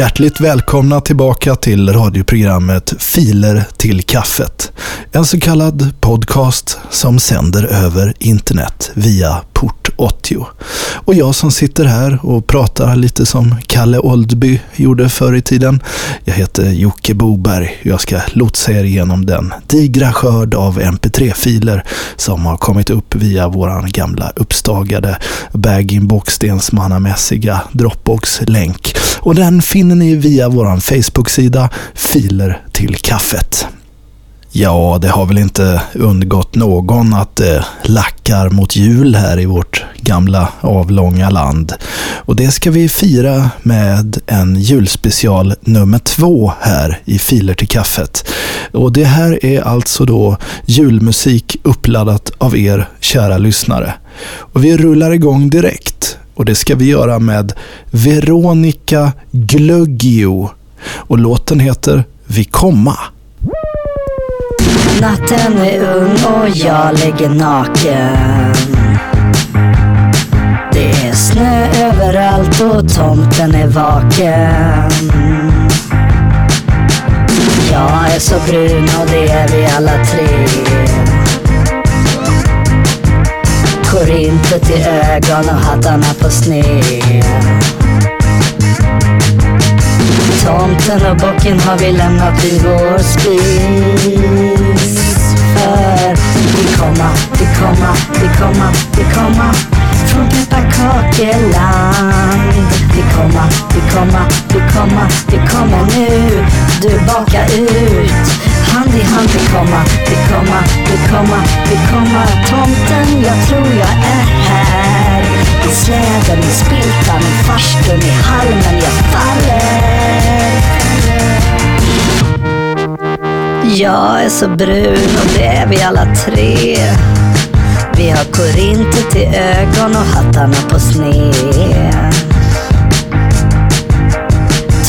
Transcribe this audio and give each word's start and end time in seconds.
Hjärtligt 0.00 0.40
välkomna 0.40 1.00
tillbaka 1.00 1.54
till 1.54 1.92
radioprogrammet 1.92 2.94
Filer 2.98 3.64
till 3.76 4.02
kaffet. 4.02 4.69
En 5.12 5.24
så 5.24 5.40
kallad 5.40 5.94
podcast 6.00 6.78
som 6.90 7.18
sänder 7.18 7.64
över 7.64 8.14
internet 8.18 8.90
via 8.94 9.40
Port 9.52 9.88
80. 9.96 10.46
Och 10.94 11.14
jag 11.14 11.34
som 11.34 11.50
sitter 11.50 11.84
här 11.84 12.18
och 12.22 12.46
pratar 12.46 12.96
lite 12.96 13.26
som 13.26 13.54
Kalle 13.66 13.98
Oldby 13.98 14.60
gjorde 14.76 15.08
förr 15.08 15.34
i 15.34 15.42
tiden. 15.42 15.82
Jag 16.24 16.34
heter 16.34 16.70
Jocke 16.70 17.14
Boberg. 17.14 17.78
och 17.80 17.86
Jag 17.86 18.00
ska 18.00 18.20
lotsa 18.32 18.72
er 18.72 18.84
igenom 18.84 19.26
den 19.26 19.54
digra 19.66 20.12
skörd 20.12 20.54
av 20.54 20.80
mp3-filer 20.80 21.84
som 22.16 22.46
har 22.46 22.56
kommit 22.56 22.90
upp 22.90 23.14
via 23.14 23.48
våran 23.48 23.90
gamla 23.90 24.32
uppstagade 24.36 25.18
bag-in-box-stensmannamässiga 25.52 27.60
Dropbox-länk. 27.72 28.96
Och 29.18 29.34
den 29.34 29.62
finner 29.62 29.94
ni 29.94 30.16
via 30.16 30.48
våran 30.48 30.80
Facebook-sida 30.80 31.70
Filer 31.94 32.62
till 32.72 32.96
kaffet. 32.96 33.66
Ja, 34.52 34.98
det 35.02 35.08
har 35.08 35.26
väl 35.26 35.38
inte 35.38 35.82
undgått 35.94 36.54
någon 36.54 37.14
att 37.14 37.36
det 37.36 37.64
lackar 37.82 38.50
mot 38.50 38.76
jul 38.76 39.14
här 39.14 39.40
i 39.40 39.46
vårt 39.46 39.84
gamla 40.02 40.48
avlånga 40.60 41.30
land. 41.30 41.72
Och 42.14 42.36
det 42.36 42.50
ska 42.50 42.70
vi 42.70 42.88
fira 42.88 43.50
med 43.62 44.18
en 44.26 44.60
julspecial 44.60 45.54
nummer 45.60 45.98
två 45.98 46.52
här 46.60 47.00
i 47.04 47.18
Filer 47.18 47.54
till 47.54 47.68
kaffet. 47.68 48.24
Och 48.72 48.92
det 48.92 49.04
här 49.04 49.44
är 49.44 49.60
alltså 49.60 50.04
då 50.04 50.36
julmusik 50.66 51.56
uppladdat 51.62 52.32
av 52.38 52.56
er 52.56 52.88
kära 53.00 53.38
lyssnare. 53.38 53.94
Och 54.36 54.64
vi 54.64 54.76
rullar 54.76 55.10
igång 55.10 55.50
direkt. 55.50 56.18
Och 56.34 56.44
det 56.44 56.54
ska 56.54 56.74
vi 56.74 56.84
göra 56.84 57.18
med 57.18 57.52
Veronica 57.90 59.12
Glöggio. 59.30 60.50
Och 60.94 61.18
låten 61.18 61.60
heter 61.60 62.04
Vi 62.26 62.44
komma. 62.44 62.96
Natten 65.00 65.58
är 65.58 65.80
ung 65.80 66.12
och 66.24 66.48
jag 66.48 66.98
ligger 66.98 67.28
naken. 67.28 68.54
Det 70.72 70.90
är 70.90 71.12
snö 71.12 71.66
överallt 71.66 72.60
och 72.60 72.94
tomten 72.94 73.54
är 73.54 73.66
vaken. 73.66 75.10
Jag 77.72 78.14
är 78.14 78.18
så 78.18 78.34
brun 78.48 78.88
och 79.00 79.06
det 79.10 79.28
är 79.28 79.48
vi 79.48 79.66
alla 79.76 80.04
tre. 80.04 80.46
Korintet 83.90 84.70
i 84.70 84.82
ögon 84.82 85.48
och 85.48 85.60
hattarna 85.60 86.14
på 86.20 86.30
sned. 86.30 87.79
Tomten 90.50 91.00
och 91.10 91.16
bocken 91.16 91.60
har 91.60 91.78
vi 91.78 91.92
lämnat 91.92 92.44
vid 92.44 92.62
vår 92.62 92.98
spis. 92.98 93.40
För 95.54 96.16
vi 96.56 96.64
komma, 96.76 97.10
vi 97.32 97.46
komma, 97.60 97.94
vi 98.12 98.28
komma, 98.38 98.72
vi 98.96 99.04
komma 99.14 99.54
från 100.06 100.28
pepparkakeland. 100.28 102.54
Vi 102.94 103.02
komma, 103.16 103.44
vi 103.74 103.80
komma, 103.94 104.22
vi 104.48 104.60
komma, 104.74 105.04
vi 105.28 105.36
kommer 105.36 105.84
nu. 105.96 106.10
Du 106.82 106.90
bakar 107.06 107.44
ut. 107.44 108.26
Hand 108.72 108.94
i 108.94 109.02
hand 109.02 109.30
vi 109.30 109.40
komma, 109.54 109.80
vi 110.08 110.16
komma, 110.32 110.60
vi 110.86 110.96
komma, 111.10 111.40
vi 111.70 111.76
komma. 111.90 112.22
Tomten, 112.50 113.08
jag 113.22 113.36
tror 113.48 113.66
jag 113.66 113.88
är 113.88 114.02
här. 114.02 114.39
I 115.68 115.72
släden, 115.72 116.38
i 116.38 116.52
spiltan, 116.52 117.20
i 117.20 117.44
farstun, 117.44 118.00
i 118.00 118.10
halmen 118.10 118.74
jag 118.74 118.92
faller. 118.92 119.90
Jag 123.76 124.24
är 124.24 124.28
så 124.28 124.48
brun 124.48 125.16
och 125.22 125.30
det 125.38 125.46
är 125.46 125.66
vi 125.66 125.82
alla 125.82 126.06
tre. 126.14 126.76
Vi 127.96 128.10
har 128.10 128.24
korinter 128.24 129.10
till 129.10 129.34
ögon 129.34 129.96
och 129.96 130.06
hattarna 130.06 130.56
på 130.70 130.78
sned. 130.78 132.14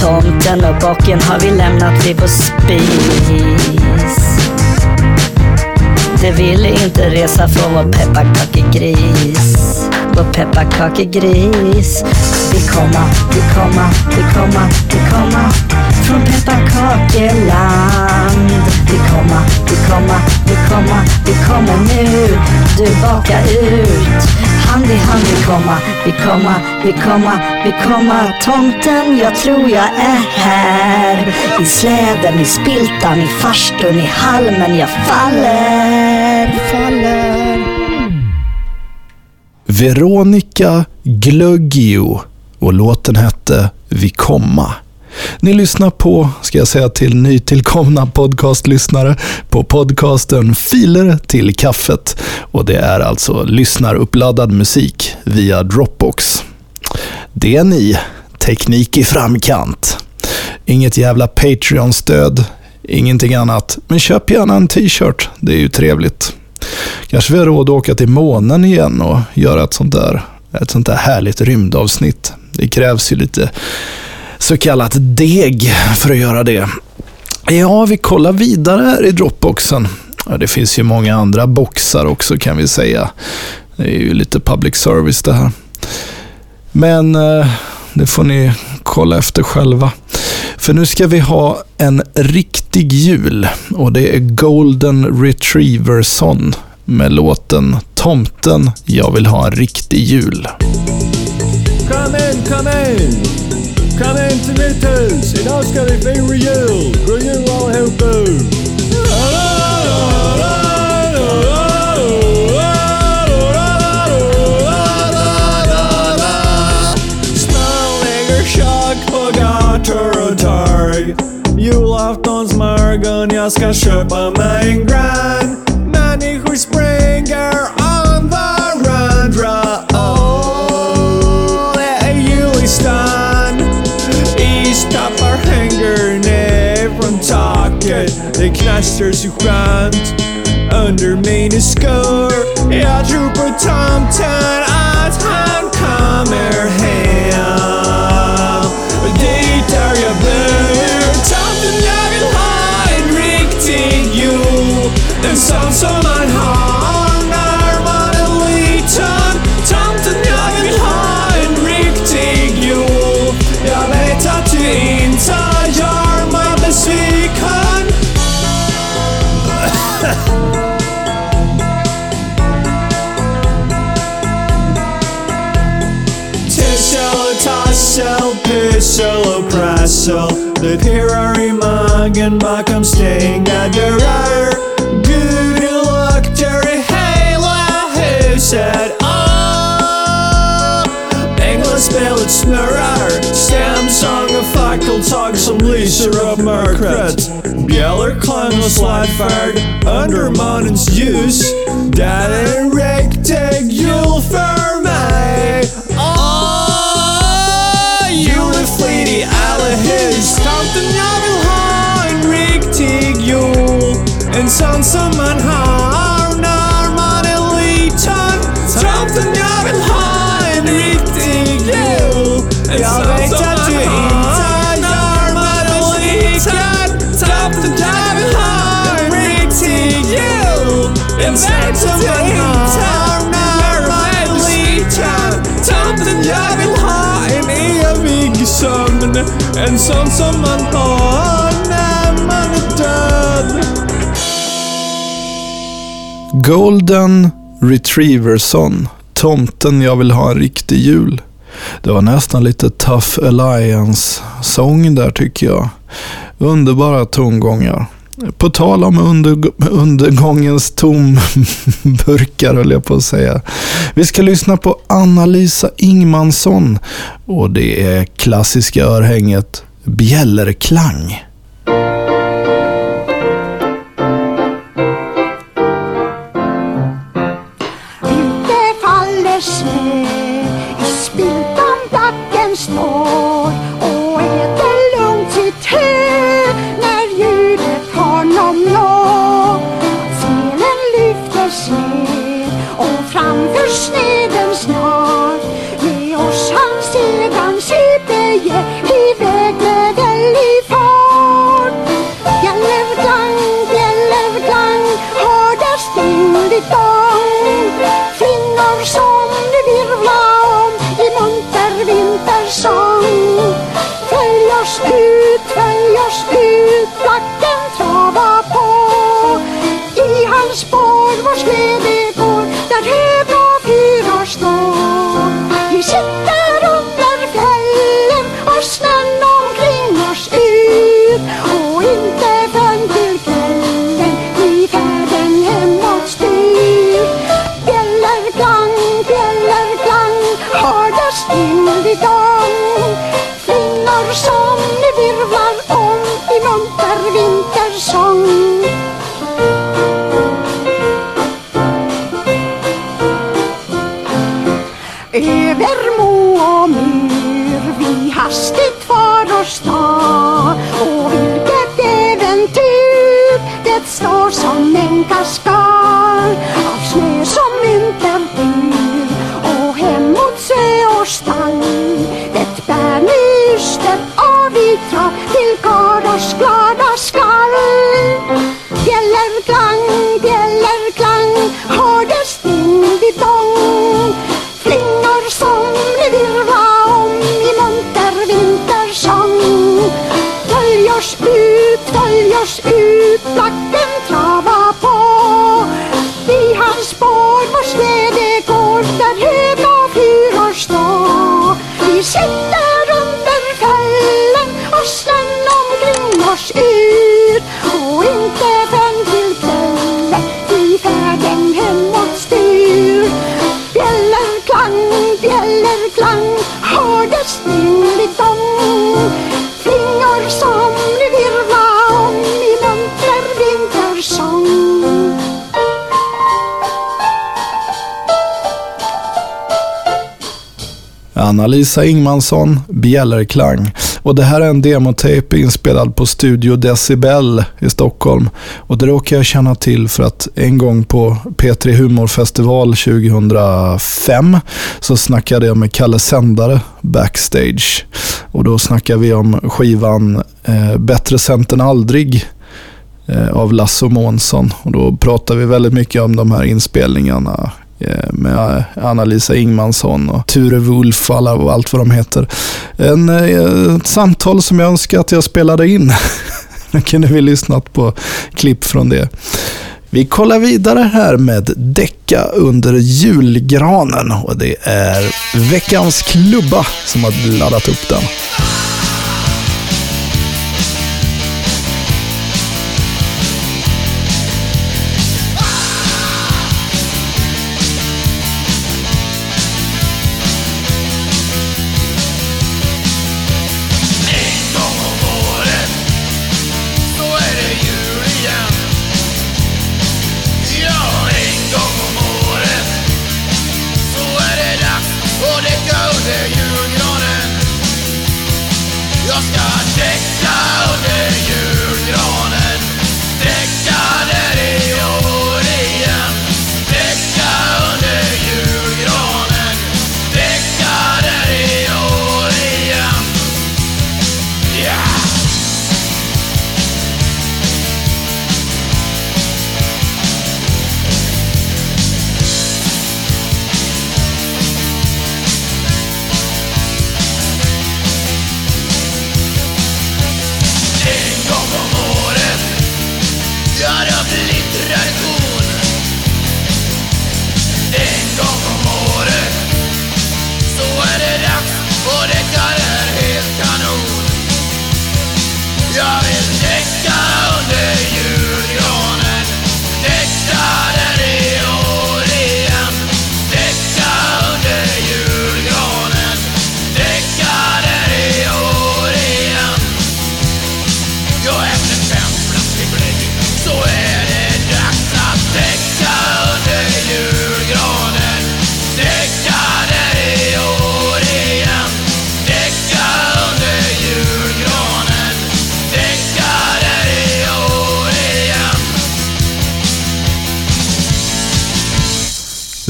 Tomten 0.02 0.66
och 0.66 0.76
bocken 0.82 1.22
har 1.22 1.40
vi 1.40 1.52
lämnat 1.52 2.06
vid 2.06 2.20
vår 2.20 2.28
spis. 2.28 3.72
Det 6.22 6.32
ville 6.32 6.70
inte 6.70 7.10
resa 7.10 7.48
från 7.48 7.74
vår 7.74 7.92
pepparkakegris. 7.92 9.81
Vår 10.16 10.24
pepparkakegris. 10.34 12.04
Vi 12.54 12.60
komma, 12.68 13.04
vi 13.34 13.42
komma, 13.56 13.86
vi 14.10 14.24
komma, 14.34 14.64
vi 14.90 15.00
komma 15.12 15.44
från 16.06 16.22
pepparkakeland. 16.22 18.52
Vi 18.92 18.98
komma, 19.12 19.42
vi 19.66 19.76
komma, 19.90 20.18
vi 20.46 20.56
komma, 20.70 21.00
vi 21.26 21.34
kommer 21.48 21.78
nu. 21.78 22.40
Du 22.78 22.86
bakar 23.02 23.42
ut. 23.52 24.24
Hand 24.68 24.86
i 24.86 24.96
hand 24.96 25.24
vi 25.24 25.44
komma, 25.44 25.78
vi 26.06 26.12
komma, 26.12 26.56
vi 26.84 26.92
komma, 26.92 27.40
vi 27.64 27.72
komma. 27.84 28.34
Tomten, 28.44 29.18
jag 29.18 29.36
tror 29.36 29.70
jag 29.70 29.90
är 29.98 30.22
här. 30.38 31.34
I 31.62 31.66
släden, 31.66 32.40
i 32.40 32.46
spiltan, 32.46 33.20
i 33.20 33.28
farstun, 33.28 34.00
i 34.00 34.06
halmen 34.06 34.78
jag 34.78 34.90
faller, 34.90 36.52
faller. 36.72 37.31
Veronica 39.82 40.86
Glöggio 41.04 42.22
och 42.60 42.74
låten 42.74 43.16
hette 43.16 43.70
Vi 43.90 44.10
komma. 44.10 44.74
Ni 45.40 45.54
lyssnar 45.54 45.90
på, 45.90 46.30
ska 46.42 46.58
jag 46.58 46.68
säga 46.68 46.90
till 46.90 47.16
nytillkomna 47.16 48.06
podcastlyssnare, 48.06 49.16
på 49.50 49.64
podcasten 49.64 50.56
Filer 50.56 51.18
till 51.28 51.56
kaffet. 51.56 52.22
Och 52.52 52.66
det 52.66 52.78
är 52.78 53.00
alltså 53.00 53.44
lyssnaruppladdad 53.44 54.52
musik 54.52 55.16
via 55.24 55.64
Dropbox. 55.64 56.44
Det 57.34 57.56
är 57.56 57.64
ni, 57.64 57.98
teknik 58.40 58.98
i 58.98 59.04
framkant. 59.04 59.98
Inget 60.66 60.98
jävla 60.98 61.28
Patreon-stöd, 61.28 62.46
ingenting 62.84 63.34
annat. 63.34 63.78
Men 63.88 64.00
köp 64.00 64.30
gärna 64.30 64.56
en 64.56 64.68
t-shirt, 64.68 65.30
det 65.40 65.54
är 65.54 65.60
ju 65.60 65.70
trevligt. 65.70 66.36
Kanske 67.08 67.34
vi 67.34 67.40
har 67.40 67.46
råd 67.46 67.70
att 67.70 67.74
åka 67.74 67.96
till 67.96 68.08
månen 68.08 68.66
igen 68.66 69.02
och 69.02 69.20
göra 69.34 69.64
ett 69.64 69.74
sånt 69.74 69.92
där, 69.92 70.22
ett 70.62 70.72
sånt 70.72 70.86
där 70.86 70.96
härligt 70.96 71.42
rymdavsnitt. 71.42 72.34
Det 72.52 72.68
krävs 72.68 73.12
ju 73.12 73.16
lite 73.16 73.50
så 74.38 74.58
kallat 74.58 74.92
deg 74.96 75.74
för 75.98 76.12
att 76.12 76.18
göra 76.18 76.44
det. 76.44 76.70
Ja, 77.50 77.86
vi 77.86 77.98
kollar 77.98 78.32
vidare 78.32 78.82
här 78.82 79.06
i 79.06 79.12
Dropboxen. 79.12 79.88
Ja, 80.30 80.38
det 80.38 80.48
finns 80.48 80.80
ju 80.80 80.84
många 80.84 81.16
andra 81.16 81.48
boxar 81.48 82.06
också 82.06 82.38
kan 82.38 82.58
vi 82.58 82.68
säga. 82.68 83.10
Det 83.76 83.84
är 83.84 84.00
ju 84.00 84.14
lite 84.14 84.40
public 84.40 84.76
service 84.76 85.24
det 85.24 85.34
här. 85.34 85.52
Men 86.72 87.16
eh, 87.16 87.48
det 87.94 88.06
får 88.06 88.24
ni 88.24 88.52
kolla 88.84 89.18
efter 89.18 89.44
själva. 89.44 89.92
För 90.62 90.74
nu 90.74 90.86
ska 90.86 91.08
vi 91.08 91.20
ha 91.20 91.64
en 91.78 92.02
riktig 92.14 92.94
jul 92.94 93.48
och 93.74 93.92
det 93.92 94.16
är 94.16 94.20
Golden 94.20 95.24
Retriever 95.24 96.02
Son 96.02 96.54
med 96.86 97.14
låten 97.14 97.78
Tomten, 97.96 98.72
jag 98.86 99.14
vill 99.14 99.26
ha 99.26 99.48
en 99.48 99.52
riktig 99.52 100.00
jul. 100.00 100.48
Come 101.90 102.18
in, 102.18 102.44
come 102.50 102.72
in! 102.92 103.24
Come 104.00 104.30
in 104.32 104.40
till 104.40 104.64
mitt 104.64 104.84
hus, 104.84 105.34
idag 105.42 105.66
ska 105.66 105.84
vi 105.84 106.00
fira 106.00 106.36
jul! 106.36 106.96
God 107.08 107.24
jul 107.24 107.50
allihop! 107.50 108.71
Morgon 122.92 123.30
jag 123.34 123.52
ska 123.52 123.74
köpa 123.74 124.30
mig 124.30 124.70
en 124.72 124.86
gran. 124.86 125.58
Människor 125.92 126.56
springer 126.56 127.54
om 127.78 128.30
varandra. 128.30 129.80
Åh, 129.94 130.72
oh, 130.72 131.74
det 131.76 132.06
är 132.06 132.14
jul 132.14 132.64
i 132.64 132.68
stan. 132.68 133.62
Istappar 134.38 135.38
hänger 135.38 136.20
ner 136.20 137.02
från 137.02 137.20
taket. 137.20 138.34
Det 138.34 138.50
knastrar 138.50 139.12
så 139.12 139.30
skönt 139.30 140.14
under 140.88 141.16
mina 141.16 141.62
skor. 141.62 142.34
Jag 142.74 143.08
tror 143.08 143.30
på 143.30 143.60
tomten 143.60 144.64
att 144.68 145.24
han 145.24 145.70
kommer 145.72 146.70
hem. 146.70 147.91
Jul. 155.24 155.32
En 155.32 155.38
sån 155.38 155.74
som 155.74 155.94
man 155.94 156.32
har 156.32 157.24
när 157.30 157.84
man 157.84 158.10
är 158.10 158.46
liten. 158.48 159.42
Tomten 159.68 160.16
jag 160.26 160.62
vill 160.62 160.80
ha 160.80 161.28
en 161.44 161.66
riktig 161.66 162.64
jul. 162.64 163.34
Jag 163.66 163.88
vet 163.88 164.26
att 164.26 164.52
du 164.52 164.58
inte 164.58 165.32
gör 165.80 166.32
mig 166.32 166.68
besviken. 166.68 167.88
Tissel, 176.46 177.36
tassel, 177.44 178.36
pyssel 178.44 179.18
och 179.18 179.52
prassel 179.52 180.30
Det 180.62 180.78
pirrar 180.78 181.40
i 181.40 181.54
magen 181.54 182.40
bakom 182.40 182.84
stängda 182.84 183.68
dörrar 183.68 184.71
Änglaspelet 191.82 192.32
snurrar 192.32 193.34
Stämsång 193.34 194.38
och 194.40 194.46
fackeltåg 194.46 195.38
som 195.38 195.58
lyser 195.58 196.10
upp 196.10 196.40
mörkret 196.40 197.32
Bjällerklang 197.68 198.60
och 198.66 198.72
sladdfärd 198.72 199.56
under 199.86 200.30
månens 200.30 200.90
ljus 200.90 201.42
Det 201.96 202.04
är 202.04 202.58
en 202.58 202.72
riktig 202.72 203.72
jul 203.72 204.22
för 204.30 204.84
mig 204.84 205.64
Åh, 205.90 207.32
julefrid 208.12 209.08
i 209.08 209.24
alla 209.24 209.76
hus 209.76 210.36
Tomten 210.36 210.86
jag 210.96 211.22
vill 211.24 211.48
ha 211.48 212.06
en 212.10 212.32
riktig 212.32 213.22
jul 213.22 213.96
En 214.40 214.50
sån 214.50 214.84
som 214.84 215.18
man 215.18 215.40
sån 231.38 231.76
som 231.76 232.00
man 232.00 232.30
har 232.30 233.32
när 233.32 233.88
man 233.88 234.38
liten 234.38 235.44
Tomten 235.66 236.24
jag 236.24 236.58
vill 236.58 236.76
ha 236.84 237.26
en 237.26 237.50
evig 237.50 238.48
sömn 238.48 239.18
En 239.58 239.80
sån 239.80 240.10
som 240.12 240.42
man 240.42 240.60
har 240.60 241.70
när 241.70 242.26
man 242.28 242.52
är 242.54 242.78
död 242.78 243.66
Golden 246.34 247.30
Retrieverson. 247.62 248.88
Tomten 249.14 249.82
jag 249.82 249.96
vill 249.96 250.12
ha 250.12 250.32
en 250.32 250.38
riktig 250.38 250.78
jul. 250.78 251.22
Det 251.82 251.92
var 251.92 252.02
nästan 252.02 252.44
lite 252.44 252.70
Tough 252.70 253.20
Alliance-sång 253.28 254.96
där 254.96 255.12
tycker 255.12 255.48
jag. 255.48 255.70
Underbara 256.38 257.06
tongångar. 257.06 257.86
På 258.38 258.50
tal 258.50 258.84
om 258.84 259.00
under, 259.00 259.38
undergångens 259.70 260.72
tomburkar 260.72 262.56
höll 262.56 262.72
jag 262.72 262.86
på 262.86 262.96
att 262.96 263.04
säga. 263.04 263.42
Vi 263.94 264.06
ska 264.06 264.22
lyssna 264.22 264.58
på 264.58 264.80
Anna-Lisa 264.88 265.70
Ingmansson 265.78 266.80
och 267.26 267.52
det 267.52 267.84
är 267.84 268.06
klassiska 268.06 268.84
örhänget 268.86 269.64
Bjällerklang. 269.84 271.24
Sitter 298.44 298.91
följ 392.42 392.82
oss 392.82 392.91
Anna-Lisa 431.32 431.86
Ingmansson, 431.86 432.60
Bjällerklang. 432.70 433.72
Och 434.02 434.16
det 434.16 434.24
här 434.24 434.42
är 434.42 434.50
en 434.50 434.62
demotape 434.62 435.38
inspelad 435.38 435.96
på 435.96 436.06
Studio 436.06 436.56
Decibel 436.56 437.44
i 437.60 437.70
Stockholm. 437.70 438.30
Och 438.58 438.78
det 438.78 438.86
råkar 438.86 439.16
jag 439.16 439.26
känna 439.26 439.56
till 439.56 439.90
för 439.90 440.04
att 440.04 440.28
en 440.36 440.58
gång 440.58 440.84
på 440.84 441.18
P3 441.38 441.72
Humorfestival 441.72 442.76
2005 442.76 444.38
så 444.80 444.98
snackade 444.98 445.46
jag 445.46 445.58
med 445.58 445.72
Kalle 445.72 446.00
Sändare 446.00 446.60
backstage. 446.82 447.86
Och 448.32 448.44
då 448.44 448.60
snackade 448.60 449.00
vi 449.00 449.14
om 449.14 449.40
skivan 449.44 450.24
eh, 450.44 450.78
Bättre 450.78 451.20
sent 451.20 451.52
än 451.52 451.62
aldrig 451.62 452.26
eh, 453.06 453.30
av 453.30 453.54
Lasse 453.54 453.86
Månsson. 453.86 454.54
Och 454.64 454.72
då 454.72 454.96
pratade 454.96 455.40
vi 455.40 455.46
väldigt 455.46 455.74
mycket 455.74 456.02
om 456.02 456.16
de 456.16 456.32
här 456.32 456.44
inspelningarna 456.44 457.52
Eh, 457.82 458.10
med 458.14 458.58
eh, 458.58 458.86
Anna-Lisa 458.86 459.36
Ingmansson 459.36 460.10
och 460.10 460.28
Ture 460.28 460.60
Wulf 460.60 461.10
och 461.10 461.18
alla, 461.18 461.32
allt 461.32 461.74
vad 461.74 461.82
de 461.82 461.92
heter. 461.92 462.28
En, 462.78 463.10
eh, 463.10 463.76
ett 463.76 463.88
samtal 463.88 464.42
som 464.42 464.60
jag 464.60 464.70
önskar 464.70 465.00
att 465.00 465.12
jag 465.12 465.24
spelade 465.24 465.68
in. 465.68 465.94
Nu 466.72 466.82
kunde 466.82 467.08
vi 467.08 467.22
lyssnat 467.22 467.74
på 467.74 467.94
klipp 468.34 468.64
från 468.64 468.90
det. 468.90 469.10
Vi 469.90 470.06
kollar 470.06 470.40
vidare 470.40 470.80
här 470.94 471.18
med 471.18 471.54
Däcka 471.58 472.24
under 472.24 472.74
julgranen 472.74 474.12
och 474.12 474.38
det 474.38 474.56
är 474.64 475.16
veckans 475.52 476.02
klubba 476.02 476.66
som 476.86 477.04
har 477.04 477.40
laddat 477.40 477.70
upp 477.70 477.90
den. 477.90 478.02
Jag 509.14 509.24
ska 509.24 510.11
Ja, 543.62 543.68
det 543.86 543.94
har 543.94 544.04
blivit 544.04 544.46
tradition 544.54 545.46
En 547.74 548.18
gång 548.18 548.42
om 548.54 548.62
året 548.96 549.34
Så 550.58 550.64
är 550.64 551.00
det 551.00 551.18
dags 551.28 551.54
och 551.86 552.08
däcka 552.08 552.42
är 552.42 553.02
helt 553.02 553.38
kanon. 553.38 554.06
Jag 555.76 556.02
vill 556.04 556.40
däcka 556.42 557.31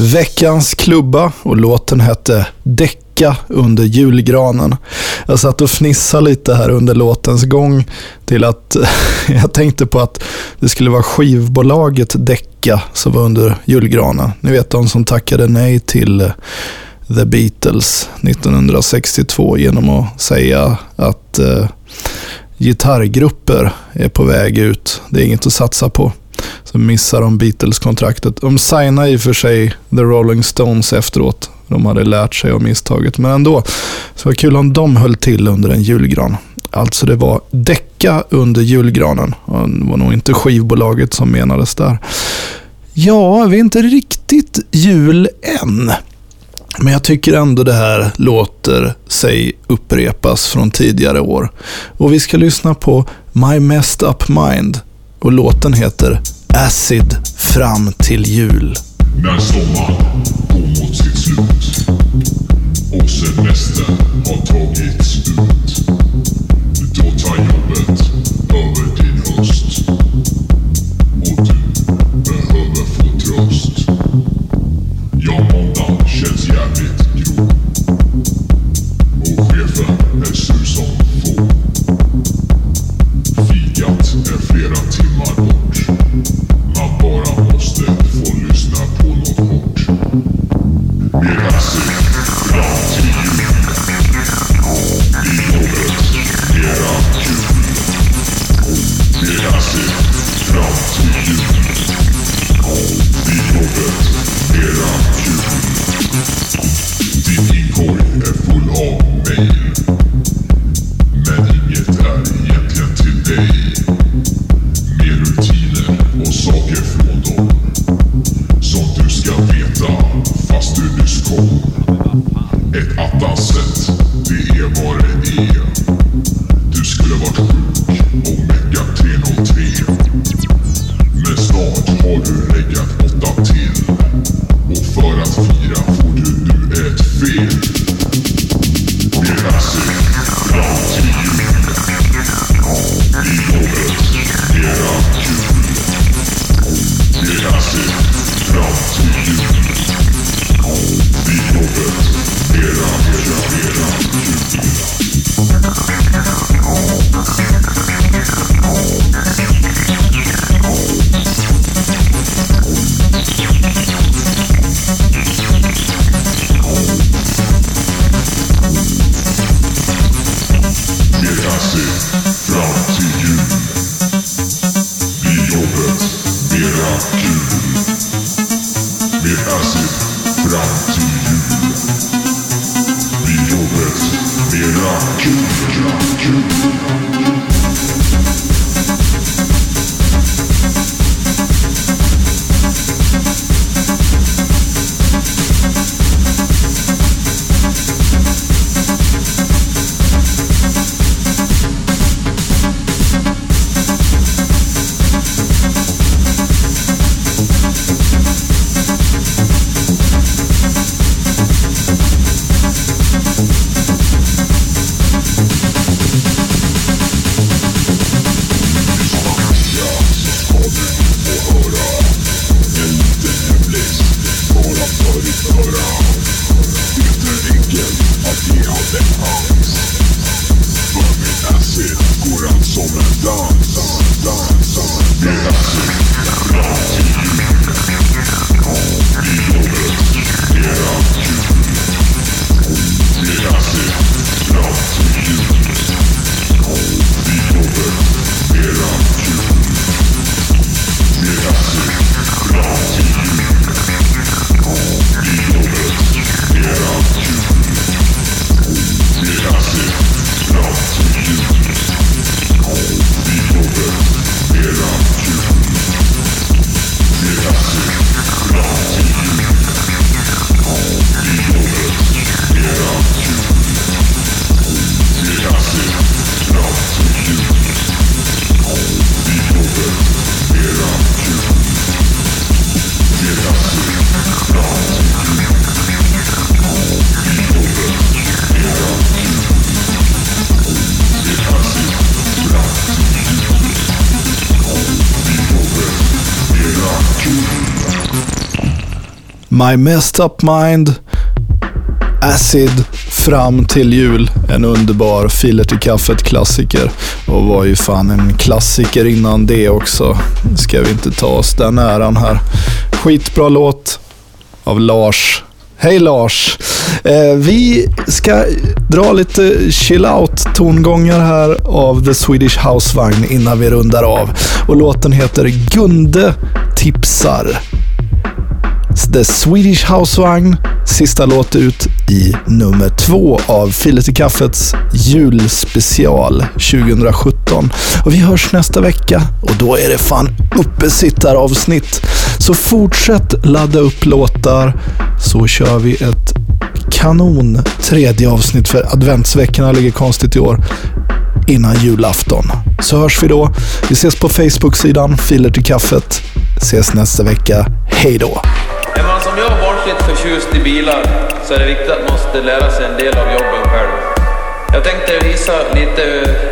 Veckans 0.02 0.74
klubba 0.74 1.32
och 1.42 1.56
låten 1.56 2.00
hette 2.00 2.46
Däcka 2.62 3.36
under 3.48 3.84
julgranen. 3.84 4.76
Jag 5.26 5.38
satt 5.38 5.60
och 5.60 5.70
fnissade 5.70 6.24
lite 6.24 6.54
här 6.54 6.70
under 6.70 6.94
låtens 6.94 7.44
gång 7.44 7.84
till 8.24 8.44
att 8.44 8.76
jag 9.28 9.52
tänkte 9.52 9.86
på 9.86 10.00
att 10.00 10.22
det 10.60 10.68
skulle 10.68 10.90
vara 10.90 11.02
skivbolaget 11.02 12.14
Däcka 12.18 12.82
som 12.92 13.12
var 13.12 13.22
under 13.22 13.56
julgranen. 13.64 14.30
Ni 14.40 14.52
vet 14.52 14.70
de 14.70 14.88
som 14.88 15.04
tackade 15.04 15.46
nej 15.46 15.80
till 15.80 16.20
eh, 16.20 16.30
The 17.06 17.24
Beatles 17.24 18.08
1962 18.22 19.58
genom 19.58 19.88
att 19.88 20.20
säga 20.20 20.78
att 20.96 21.38
eh, 21.38 21.68
gitarrgrupper 22.58 23.72
är 23.92 24.08
på 24.08 24.24
väg 24.24 24.58
ut. 24.58 25.02
Det 25.10 25.20
är 25.22 25.24
inget 25.24 25.46
att 25.46 25.52
satsa 25.52 25.88
på. 25.88 26.12
Så 26.72 26.78
missar 26.78 27.20
de 27.20 27.38
Beatles-kontraktet. 27.38 28.40
De 28.40 28.58
signade 28.58 29.10
i 29.10 29.16
och 29.16 29.20
för 29.20 29.32
sig 29.32 29.74
The 29.90 30.02
Rolling 30.02 30.42
Stones 30.42 30.92
efteråt. 30.92 31.50
De 31.68 31.86
hade 31.86 32.04
lärt 32.04 32.34
sig 32.34 32.50
av 32.50 32.62
misstaget. 32.62 33.18
Men 33.18 33.30
ändå, 33.30 33.62
så 34.16 34.28
var 34.28 34.34
kul 34.34 34.56
om 34.56 34.72
de 34.72 34.96
höll 34.96 35.14
till 35.14 35.48
under 35.48 35.70
en 35.70 35.82
julgran. 35.82 36.36
Alltså 36.70 37.06
det 37.06 37.16
var 37.16 37.40
däcka 37.50 38.24
under 38.30 38.62
julgranen. 38.62 39.34
Och 39.44 39.68
Det 39.68 39.84
var 39.84 39.96
nog 39.96 40.12
inte 40.12 40.34
skivbolaget 40.34 41.14
som 41.14 41.30
menades 41.30 41.74
där. 41.74 41.98
Ja, 42.92 43.44
vi 43.44 43.56
är 43.56 43.60
inte 43.60 43.82
riktigt 43.82 44.58
jul 44.70 45.28
än. 45.62 45.92
Men 46.78 46.92
jag 46.92 47.02
tycker 47.02 47.32
ändå 47.32 47.62
det 47.62 47.72
här 47.72 48.10
låter 48.16 48.94
sig 49.06 49.52
upprepas 49.66 50.46
från 50.46 50.70
tidigare 50.70 51.20
år. 51.20 51.50
Och 51.96 52.12
vi 52.12 52.20
ska 52.20 52.36
lyssna 52.36 52.74
på 52.74 53.06
My 53.32 53.60
Messed 53.60 54.08
Up 54.08 54.28
Mind. 54.28 54.80
Och 55.18 55.32
låten 55.32 55.72
heter 55.72 56.20
Acid 56.54 57.16
fram 57.36 57.92
till 57.92 58.26
jul. 58.26 58.74
När 59.22 59.38
sommaren 59.38 60.24
går 60.48 60.58
mot 60.58 60.96
sitt 60.96 61.18
slut 61.18 61.88
och 62.92 63.10
semestern 63.10 63.96
har 64.26 64.46
tagits 64.46 65.28
ut. 65.28 65.61
My 299.68 299.76
Messed 299.76 300.24
Up 300.24 300.42
Mind, 300.42 300.94
Acid, 302.20 302.84
fram 303.10 303.64
till 303.64 303.92
jul. 303.92 304.30
En 304.48 304.64
underbar 304.64 305.28
filer 305.28 305.64
till 305.64 305.78
kaffet 305.78 306.22
klassiker. 306.22 306.90
Och 307.26 307.44
var 307.44 307.64
ju 307.64 307.76
fan 307.76 308.10
en 308.10 308.36
klassiker 308.36 309.04
innan 309.04 309.46
det 309.46 309.68
också. 309.68 310.18
Ska 310.56 310.80
vi 310.82 310.90
inte 310.90 311.10
ta 311.10 311.26
oss 311.26 311.54
den 311.54 311.78
äran 311.78 312.16
här. 312.16 312.38
Skitbra 312.92 313.48
låt 313.48 314.00
av 314.64 314.80
Lars. 314.80 315.44
Hej 315.76 315.98
Lars! 315.98 316.58
Eh, 317.04 317.36
vi 317.36 317.88
ska 318.08 318.44
dra 318.90 319.12
lite 319.12 319.72
chill 319.72 320.06
out 320.06 320.54
tongångar 320.54 321.20
här 321.20 321.56
av 321.64 322.04
The 322.04 322.14
Swedish 322.14 322.58
Housevagn 322.66 323.24
innan 323.30 323.60
vi 323.60 323.70
rundar 323.70 324.02
av. 324.02 324.30
Och 324.68 324.76
låten 324.76 325.12
heter 325.12 325.48
Gunde 325.48 326.34
tipsar. 326.76 327.58
The 328.96 329.24
Swedish 329.24 329.90
Housevagn, 329.90 330.56
sista 330.84 331.26
låt 331.26 331.56
ut 331.56 331.86
i 332.10 332.32
nummer 332.46 332.88
två 332.88 333.40
av 333.46 333.68
Filet 333.68 334.08
i 334.08 334.14
kaffets 334.14 334.74
julspecial 334.92 336.44
2017. 336.52 337.72
Och 338.04 338.14
vi 338.14 338.18
hörs 338.18 338.52
nästa 338.52 338.80
vecka 338.80 339.22
och 339.42 339.52
då 339.58 339.76
är 339.76 339.88
det 339.88 339.98
fan 339.98 340.28
uppesittaravsnitt. 340.58 342.00
Så 342.38 342.54
fortsätt 342.54 343.46
ladda 343.46 343.78
upp 343.78 344.06
låtar 344.06 344.80
så 345.20 345.46
kör 345.46 345.78
vi 345.78 345.94
ett 345.94 346.34
kanon 346.90 347.58
tredje 347.82 348.30
avsnitt 348.30 348.68
för 348.68 348.92
adventsveckorna 348.92 349.72
ligger 349.72 349.90
konstigt 349.90 350.36
i 350.36 350.38
år 350.38 350.64
innan 351.46 351.76
julafton. 351.76 352.44
Så 352.80 352.96
hörs 352.96 353.22
vi 353.22 353.28
då. 353.28 353.54
Vi 353.88 353.92
ses 353.92 354.14
på 354.14 354.28
Facebook-sidan 354.28 355.16
Filer 355.16 355.50
till 355.50 355.64
kaffet. 355.64 356.22
Ses 356.56 356.94
nästa 356.94 357.22
vecka. 357.22 357.66
Hej 357.86 358.18
då! 358.18 358.42
Förtjust 360.22 360.54
i 360.54 360.58
bilar 360.58 361.02
så 361.44 361.54
är 361.54 361.58
det 361.58 361.64
viktigt 361.64 361.90
att 361.90 361.98
man 361.98 362.12
måste 362.12 362.40
lära 362.40 362.70
sig 362.70 362.84
en 362.84 362.96
del 362.96 363.14
av 363.18 363.26
jobben 363.32 363.62
själv. 363.72 363.92
Jag 364.72 364.84
tänkte 364.84 365.18
visa 365.28 365.52
lite 365.74 366.04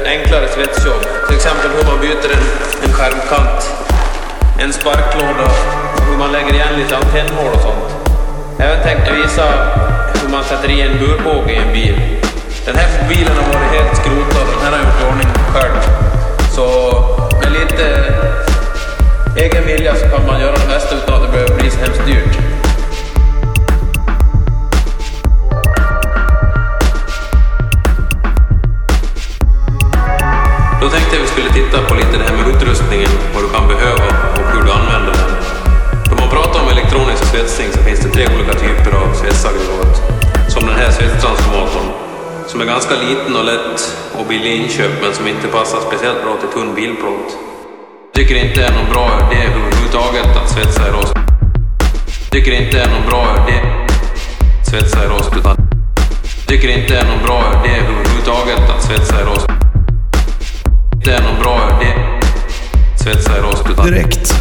enklare 0.06 0.48
svetsjobb. 0.48 1.02
Till 1.26 1.36
exempel 1.36 1.70
hur 1.76 1.84
man 1.90 2.00
byter 2.00 2.30
en, 2.36 2.44
en 2.84 2.92
skärmkant, 2.92 3.60
en 4.62 4.72
sparklåda 4.72 5.46
och 5.96 6.04
hur 6.08 6.18
man 6.18 6.32
lägger 6.32 6.54
igen 6.54 6.74
lite 6.78 6.96
antennhål 6.96 7.52
och 7.54 7.60
sånt. 7.60 7.88
Även 8.58 8.82
tänkte 8.82 9.12
visa 9.12 9.46
hur 10.22 10.28
man 10.28 10.44
sätter 10.44 10.70
i 10.70 10.80
en 10.80 10.98
burbåge 10.98 11.52
i 11.52 11.56
en 11.56 11.72
bil. 11.72 11.96
Den 12.66 12.76
här 12.76 13.08
bilen 13.08 13.36
har 13.36 13.46
varit 13.54 13.72
helt 13.76 13.96
skrotad 13.96 14.44
och 14.48 14.54
den 14.56 14.62
här 14.64 14.72
har 14.72 14.78
jag 14.78 14.86
gjort 14.86 15.02
i 15.02 15.06
ordning 15.10 15.30
själv. 15.54 15.76
Så 16.56 16.66
med 17.42 17.52
lite 17.52 17.86
egen 19.36 19.66
vilja 19.66 19.94
så 19.94 20.08
kan 20.08 20.26
man 20.26 20.40
göra 20.40 20.56
det 20.56 20.68
mesta 20.74 20.94
utan 20.94 21.14
att 21.14 21.22
det 21.22 21.32
behöver 21.32 21.54
bli 21.54 21.70
så 21.70 21.78
hemskt 21.78 22.06
dyrt. 22.06 22.50
Utrustningen, 32.70 33.10
vad 33.34 33.42
du 33.44 33.48
kan 33.48 33.68
behöva 33.68 34.06
och 34.38 34.46
hur 34.52 34.62
du 34.66 34.70
använder 34.72 35.12
den. 35.12 35.30
Då 36.10 36.14
man 36.22 36.30
pratar 36.36 36.62
om 36.62 36.68
elektronisk 36.68 37.24
svetsning 37.24 37.68
så 37.72 37.78
finns 37.78 38.00
det 38.00 38.10
tre 38.16 38.24
olika 38.34 38.54
typer 38.64 38.92
av 39.02 39.14
svetsaggregat. 39.14 39.94
Som 40.48 40.66
den 40.66 40.76
här 40.82 40.90
svetstransformatorn, 40.90 41.88
som 42.46 42.60
är 42.60 42.64
ganska 42.64 42.94
liten 42.94 43.36
och 43.36 43.44
lätt 43.44 43.78
och 44.18 44.26
billig 44.28 44.52
i 44.52 44.56
inköp 44.56 44.92
men 45.02 45.14
som 45.14 45.26
inte 45.26 45.48
passar 45.48 45.78
speciellt 45.88 46.22
bra 46.24 46.36
till 46.40 46.48
tunn 46.48 46.74
bilplåt. 46.74 47.28
Tycker 48.14 48.34
inte 48.44 48.60
det 48.60 48.66
är 48.66 48.74
någon 48.78 48.90
bra 48.94 49.06
idé 49.24 49.40
överhuvudtaget 49.50 50.36
att 50.40 50.50
svetsa 50.54 50.88
i 50.88 50.90
rost. 50.90 51.14
Tycker 52.30 52.52
inte 52.52 52.76
det 52.76 52.82
är 52.82 52.90
någon 52.96 53.06
bra 53.10 53.24
idé 53.40 53.58
svetsa 54.70 55.04
i 55.04 55.08
rost 55.08 55.32
utan 55.38 55.56
tycker 56.46 56.68
inte 56.68 56.94
det 56.94 57.00
är 57.00 57.08
någon 57.12 57.24
bra 57.26 57.40
idé 57.58 57.74
överhuvudtaget 57.76 58.70
att 58.70 58.82
svetsa 58.82 59.20
i 59.20 59.24
rost. 59.24 59.59
Direkt. 63.82 64.39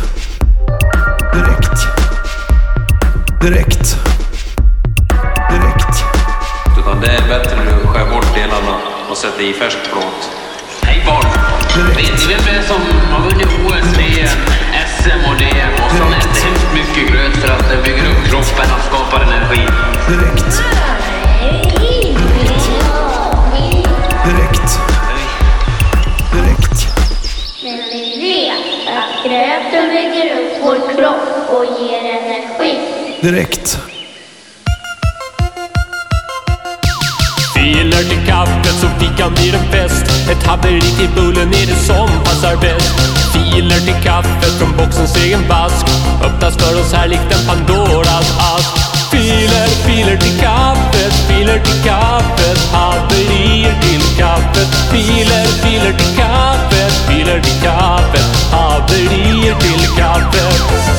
Filer 37.59 38.03
till 38.09 38.25
kaffet 38.27 38.75
så 38.81 38.87
fikan 38.99 39.33
blir 39.33 39.53
en 39.53 39.71
fest. 39.71 40.05
Ett 40.31 40.47
haveri 40.47 40.81
till 40.81 41.09
bullen 41.15 41.47
är 41.47 41.65
det 41.67 41.79
som 41.89 42.09
passar 42.23 42.55
bäst. 42.55 42.93
Filer 43.33 43.79
till 43.79 44.03
kaffet 44.03 44.53
från 44.59 44.77
boxens 44.77 45.15
egen 45.23 45.47
vask. 45.49 45.85
Öppnas 46.23 46.57
för 46.57 46.81
oss 46.81 46.93
här 46.93 47.07
likt 47.07 47.31
en 47.35 47.47
Pandoras 47.47 48.29
ask. 48.53 48.71
Filer, 49.11 49.67
filer 49.85 50.17
till 50.17 50.39
kaffet, 50.39 51.13
filer 51.27 51.59
till 51.59 51.83
kaffet. 51.83 52.59
Haverier 52.71 53.75
till 53.81 54.17
kaffet. 54.17 54.69
Filer, 54.91 55.45
filer 55.63 55.93
till 55.99 56.17
kaffet, 56.17 56.93
filer 57.07 57.41
till 57.41 57.61
kaffet. 57.63 58.27
Haverier 58.51 59.55
till 59.59 59.87
kaffet. 59.97 60.98